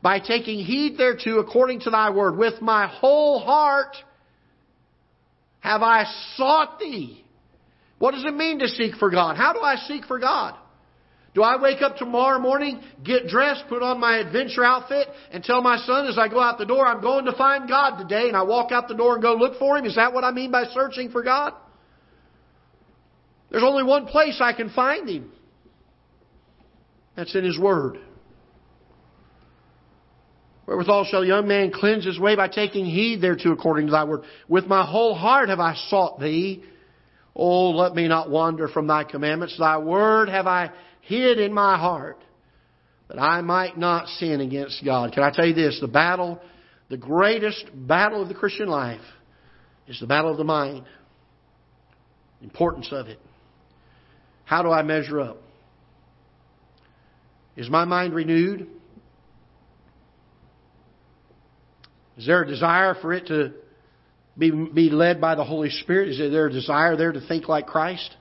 [0.02, 2.38] By taking heed thereto according to thy word.
[2.38, 3.96] With my whole heart
[5.62, 6.04] have I
[6.36, 7.24] sought thee.
[8.00, 9.38] What does it mean to seek for God?
[9.38, 10.56] How do I seek for God?
[11.34, 15.62] Do I wake up tomorrow morning, get dressed, put on my adventure outfit, and tell
[15.62, 18.36] my son as I go out the door, I'm going to find God today, and
[18.36, 19.86] I walk out the door and go look for Him?
[19.86, 21.54] Is that what I mean by searching for God?
[23.52, 25.32] There's only one place I can find Him.
[27.16, 28.00] That's in His Word.
[30.66, 34.04] Wherewithal shall a young man cleanse his way by taking heed thereto according to thy
[34.04, 34.24] word.
[34.50, 36.64] With my whole heart have I sought thee.
[37.40, 39.56] Oh, let me not wander from thy commandments.
[39.60, 40.72] Thy word have I
[41.02, 42.18] hid in my heart
[43.10, 45.14] that I might not sin against God.
[45.14, 45.78] Can I tell you this?
[45.80, 46.42] The battle,
[46.90, 49.02] the greatest battle of the Christian life
[49.88, 50.86] is the battle of the mind.
[52.40, 53.20] The importance of it.
[54.44, 55.38] How do I measure up?
[57.56, 58.68] Is my mind renewed?
[62.18, 63.54] Is there a desire for it to
[64.38, 66.10] be, be led by the Holy Spirit?
[66.10, 68.16] Is there a desire there to think like Christ?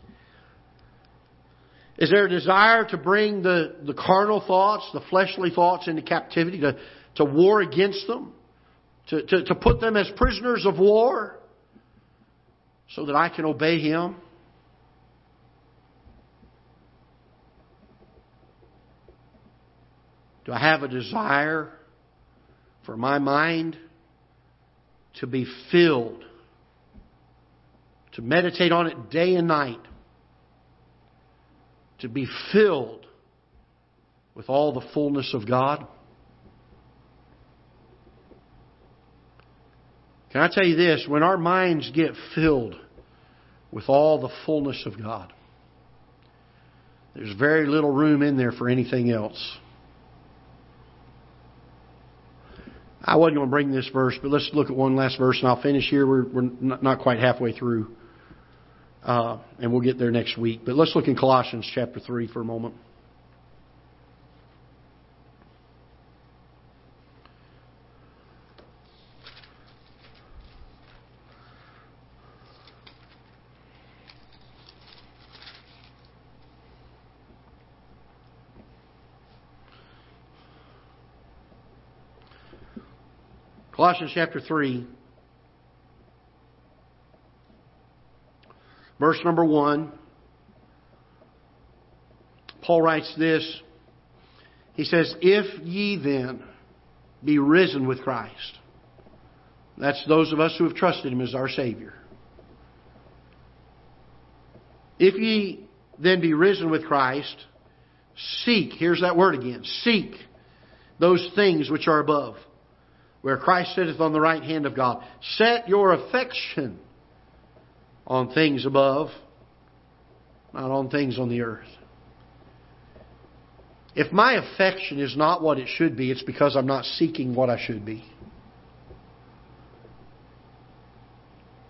[1.99, 6.61] Is there a desire to bring the, the carnal thoughts, the fleshly thoughts into captivity,
[6.61, 6.77] to,
[7.17, 8.33] to war against them,
[9.09, 11.39] to, to, to put them as prisoners of war
[12.91, 14.17] so that I can obey Him?
[20.45, 21.73] Do I have a desire
[22.85, 23.77] for my mind
[25.21, 26.25] to be filled,
[28.13, 29.81] to meditate on it day and night,
[32.01, 33.07] to be filled
[34.35, 35.87] with all the fullness of God?
[40.31, 41.07] Can I tell you this?
[41.09, 42.75] When our minds get filled
[43.73, 45.33] with all the fullness of God,
[47.15, 49.57] there's very little room in there for anything else.
[53.07, 55.49] I wasn't going to bring this verse, but let's look at one last verse and
[55.49, 56.07] I'll finish here.
[56.07, 57.95] We're, we're not quite halfway through.
[59.05, 60.63] Uh, and we'll get there next week.
[60.67, 62.75] But let's look in Colossians chapter 3 for a moment.
[83.87, 84.85] Colossians chapter 3,
[88.99, 89.93] verse number 1.
[92.63, 93.63] Paul writes this.
[94.75, 96.43] He says, If ye then
[97.25, 98.59] be risen with Christ.
[99.79, 101.95] That's those of us who have trusted Him as our Savior.
[104.99, 105.65] If ye
[105.97, 107.37] then be risen with Christ,
[108.45, 110.11] seek, here's that word again, seek
[110.99, 112.35] those things which are above
[113.27, 115.03] where Christ sitteth on the right hand of God.
[115.35, 116.79] Set your affection
[118.07, 119.09] on things above,
[120.55, 121.67] not on things on the earth.
[123.97, 127.51] If my affection is not what it should be, it's because I'm not seeking what
[127.51, 128.05] I should be.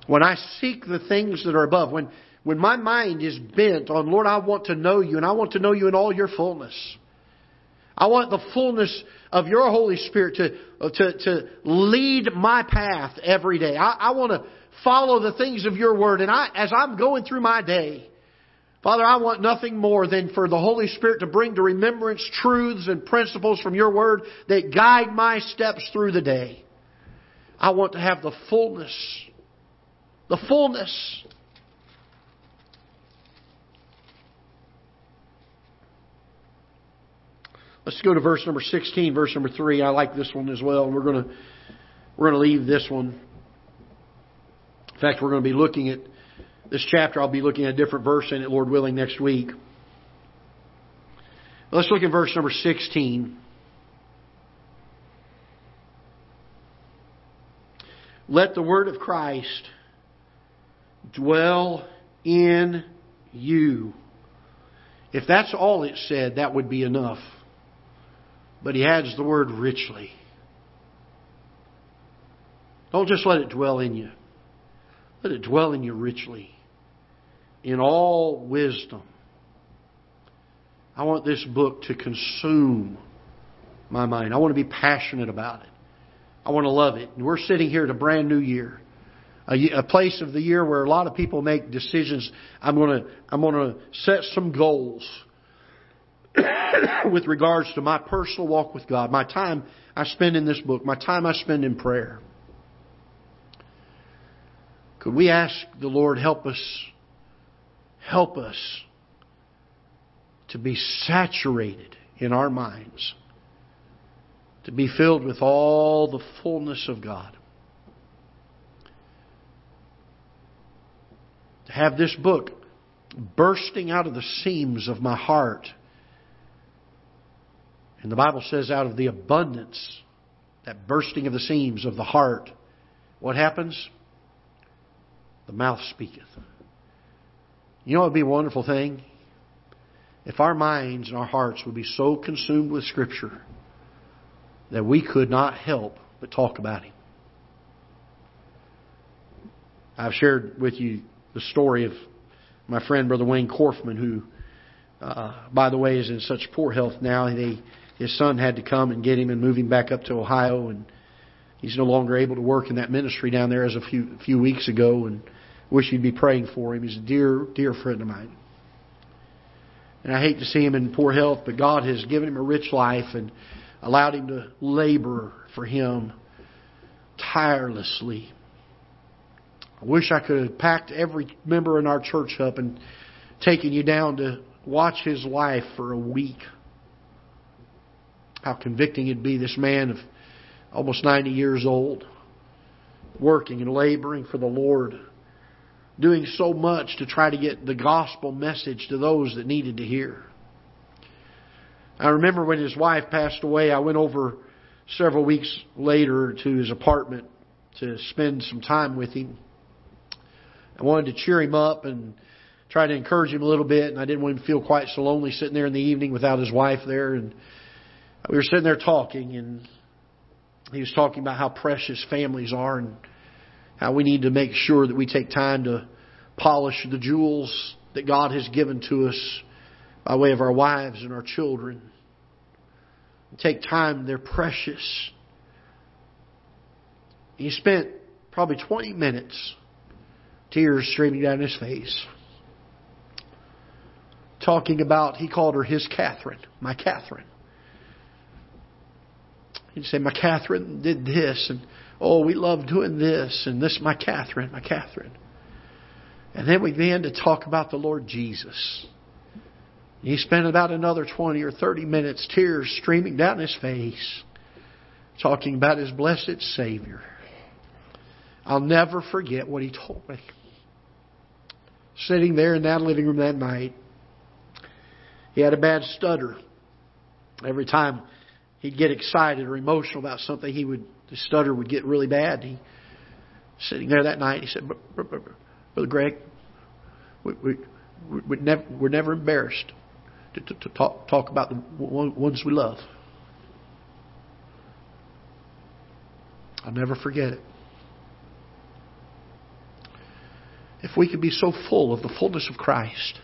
[0.07, 2.11] When I seek the things that are above, when,
[2.45, 5.53] when my mind is bent on, Lord, I want to know you, and I want
[5.53, 6.75] to know you in all your fullness.
[7.97, 13.19] I want the fullness of your Holy Spirit to, uh, to, to lead my path
[13.23, 13.77] every day.
[13.77, 14.45] I, I want to
[14.85, 16.21] follow the things of your word.
[16.21, 18.09] And I, as I'm going through my day,
[18.83, 22.87] Father, I want nothing more than for the Holy Spirit to bring to remembrance truths
[22.87, 26.63] and principles from your word that guide my steps through the day.
[27.59, 28.95] I want to have the fullness,
[30.29, 31.25] the fullness
[37.87, 39.81] Let's go to verse number 16, verse number 3.
[39.81, 40.91] I like this one as well.
[40.91, 41.31] We're going to,
[42.17, 43.21] we're going to leave this one.
[44.93, 46.01] In fact, we're going to be looking at
[46.69, 47.21] this chapter.
[47.21, 49.51] I'll be looking at a different verse in it, Lord willing, next week.
[51.71, 53.39] Let's look at verse number 16.
[58.29, 59.63] Let the word of Christ
[61.15, 61.87] dwell
[62.25, 62.83] in
[63.33, 63.93] you.
[65.13, 67.21] If that's all it said, that would be enough.
[68.67, 70.11] But he adds the word richly.
[72.91, 74.11] Don't just let it dwell in you.
[75.23, 76.51] Let it dwell in you richly.
[77.63, 79.05] In all wisdom.
[80.97, 82.99] I want this book to consume
[83.89, 84.35] my mind.
[84.35, 85.71] I want to be passionate about it.
[86.45, 87.09] I want to love it.
[87.15, 88.81] And we're sitting here at a brand new year.
[89.47, 92.29] A, place of the year where a lot of people make decisions.
[92.61, 95.09] I'm going to, I'm going to set some goals
[97.13, 99.65] with regards to my personal walk with God, my time
[99.95, 102.21] I spend in this book, my time I spend in prayer.
[104.99, 106.61] Could we ask the Lord help us
[108.07, 108.57] help us
[110.49, 113.15] to be saturated in our minds,
[114.65, 117.37] to be filled with all the fullness of God.
[121.67, 122.51] To have this book
[123.37, 125.67] bursting out of the seams of my heart.
[128.07, 130.01] And the Bible says, out of the abundance,
[130.65, 132.53] that bursting of the seams of the heart,
[133.19, 133.91] what happens?
[135.49, 136.23] The mouth speaketh.
[137.85, 139.03] You know what would be a wonderful thing?
[140.25, 143.43] If our minds and our hearts would be so consumed with Scripture
[144.71, 146.93] that we could not help but talk about Him.
[149.99, 151.03] I've shared with you
[151.35, 151.93] the story of
[152.69, 154.23] my friend Brother Wayne Korfman, who,
[155.01, 157.27] uh, by the way, is in such poor health now.
[157.35, 157.59] They,
[157.99, 160.69] his son had to come and get him and move him back up to Ohio,
[160.69, 160.85] and
[161.59, 164.39] he's no longer able to work in that ministry down there as a few few
[164.39, 165.07] weeks ago.
[165.07, 165.23] And
[165.71, 166.83] wish you'd be praying for him.
[166.83, 168.37] He's a dear, dear friend of mine.
[170.05, 172.43] And I hate to see him in poor health, but God has given him a
[172.43, 173.33] rich life and
[173.83, 176.13] allowed him to labor for him
[177.33, 178.33] tirelessly.
[179.83, 182.79] I wish I could have packed every member in our church up and
[183.41, 186.39] taken you down to watch his life for a week.
[188.47, 189.97] How convicting it'd be, this man of
[190.73, 192.07] almost 90 years old,
[193.19, 194.95] working and laboring for the Lord
[195.99, 199.85] doing so much to try to get the gospel message to those that needed to
[199.85, 200.23] hear.
[201.99, 204.37] I remember when his wife passed away, I went over
[204.97, 207.25] several weeks later to his apartment
[207.81, 209.39] to spend some time with him.
[210.79, 212.15] I wanted to cheer him up and
[212.69, 214.87] try to encourage him a little bit, and I didn't want him to feel quite
[214.95, 217.15] so lonely sitting there in the evening without his wife there.
[217.15, 217.35] And
[218.29, 219.69] we were sitting there talking, and
[220.73, 222.97] he was talking about how precious families are and
[223.77, 225.87] how we need to make sure that we take time to
[226.37, 229.41] polish the jewels that God has given to us
[230.05, 231.83] by way of our wives and our children.
[233.39, 235.11] Take time, they're precious.
[237.37, 237.89] He spent
[238.31, 239.55] probably 20 minutes,
[240.51, 242.07] tears streaming down his face,
[244.43, 247.27] talking about, he called her his Catherine, my Catherine.
[249.77, 251.61] He'd say, My Catherine did this, and
[252.01, 255.13] Oh, we love doing this, and this, my Catherine, my Catherine.
[256.35, 258.87] And then we began to talk about the Lord Jesus.
[260.03, 264.23] He spent about another 20 or 30 minutes, tears streaming down his face,
[265.23, 267.01] talking about his blessed Savior.
[268.45, 270.19] I'll never forget what he told me.
[272.07, 273.75] Sitting there in that living room that night,
[275.35, 276.37] he had a bad stutter.
[277.45, 278.03] Every time
[278.61, 282.43] he'd get excited or emotional about something, he would the stutter would get really bad.
[282.43, 282.59] He
[283.61, 284.43] sitting there that night.
[284.43, 286.17] He said, "Brother Greg,
[287.25, 287.55] we, we,
[288.29, 289.73] we never, we're never embarrassed
[290.35, 292.79] to, to, to talk talk about the ones we love.
[296.65, 297.41] I'll never forget it.
[300.83, 303.21] If we could be so full of the fullness of Christ,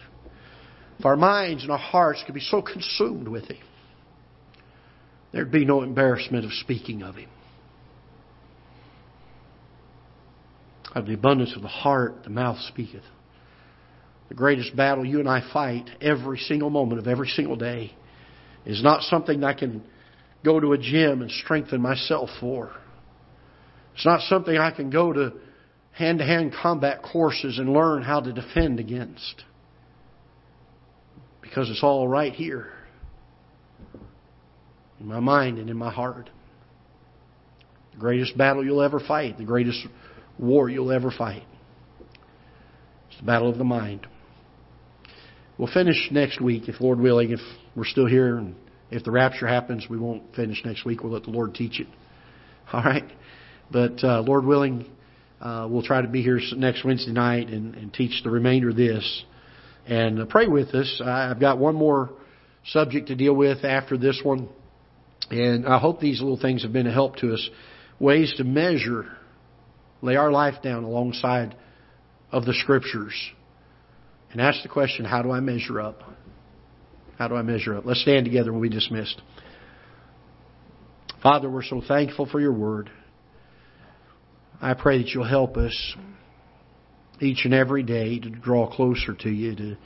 [0.99, 3.59] if our minds and our hearts could be so consumed with Him,
[5.33, 7.31] there'd be no embarrassment of speaking of Him.
[10.95, 13.05] Of the abundance of the heart, the mouth speaketh.
[14.29, 17.95] The greatest battle you and I fight every single moment of every single day
[18.65, 19.83] is not something I can
[20.45, 22.73] go to a gym and strengthen myself for.
[23.95, 25.33] It's not something I can go to
[25.93, 29.45] hand to hand combat courses and learn how to defend against.
[31.43, 32.73] Because it's all right here
[35.03, 36.31] in my mind and in my heart.
[37.93, 39.87] The greatest battle you'll ever fight, the greatest
[40.39, 41.43] war you'll ever fight.
[43.09, 44.07] It's the battle of the mind.
[45.59, 47.41] We'll finish next week, if Lord willing, if
[47.77, 48.55] we're still here, and
[48.91, 51.03] if the rapture happens, we won't finish next week.
[51.03, 51.89] We'll let the Lord teach it.
[52.73, 53.05] All right?
[53.71, 54.87] But uh, Lord willing,
[55.41, 58.77] uh, we'll try to be here next Wednesday night and, and teach the remainder of
[58.77, 59.25] this.
[59.87, 61.03] And uh, pray with us.
[61.05, 62.11] I've got one more
[62.67, 64.49] subject to deal with after this one.
[65.33, 67.51] And I hope these little things have been a help to us.
[67.99, 69.07] Ways to measure,
[70.03, 71.57] lay our life down alongside
[72.31, 73.15] of the Scriptures.
[74.31, 76.03] And ask the question, how do I measure up?
[77.19, 77.87] How do I measure up?
[77.87, 79.23] Let's stand together when we dismissed.
[81.23, 82.91] Father, we're so thankful for your word.
[84.61, 85.97] I pray that you'll help us
[87.21, 89.77] each and every day to draw closer to you, to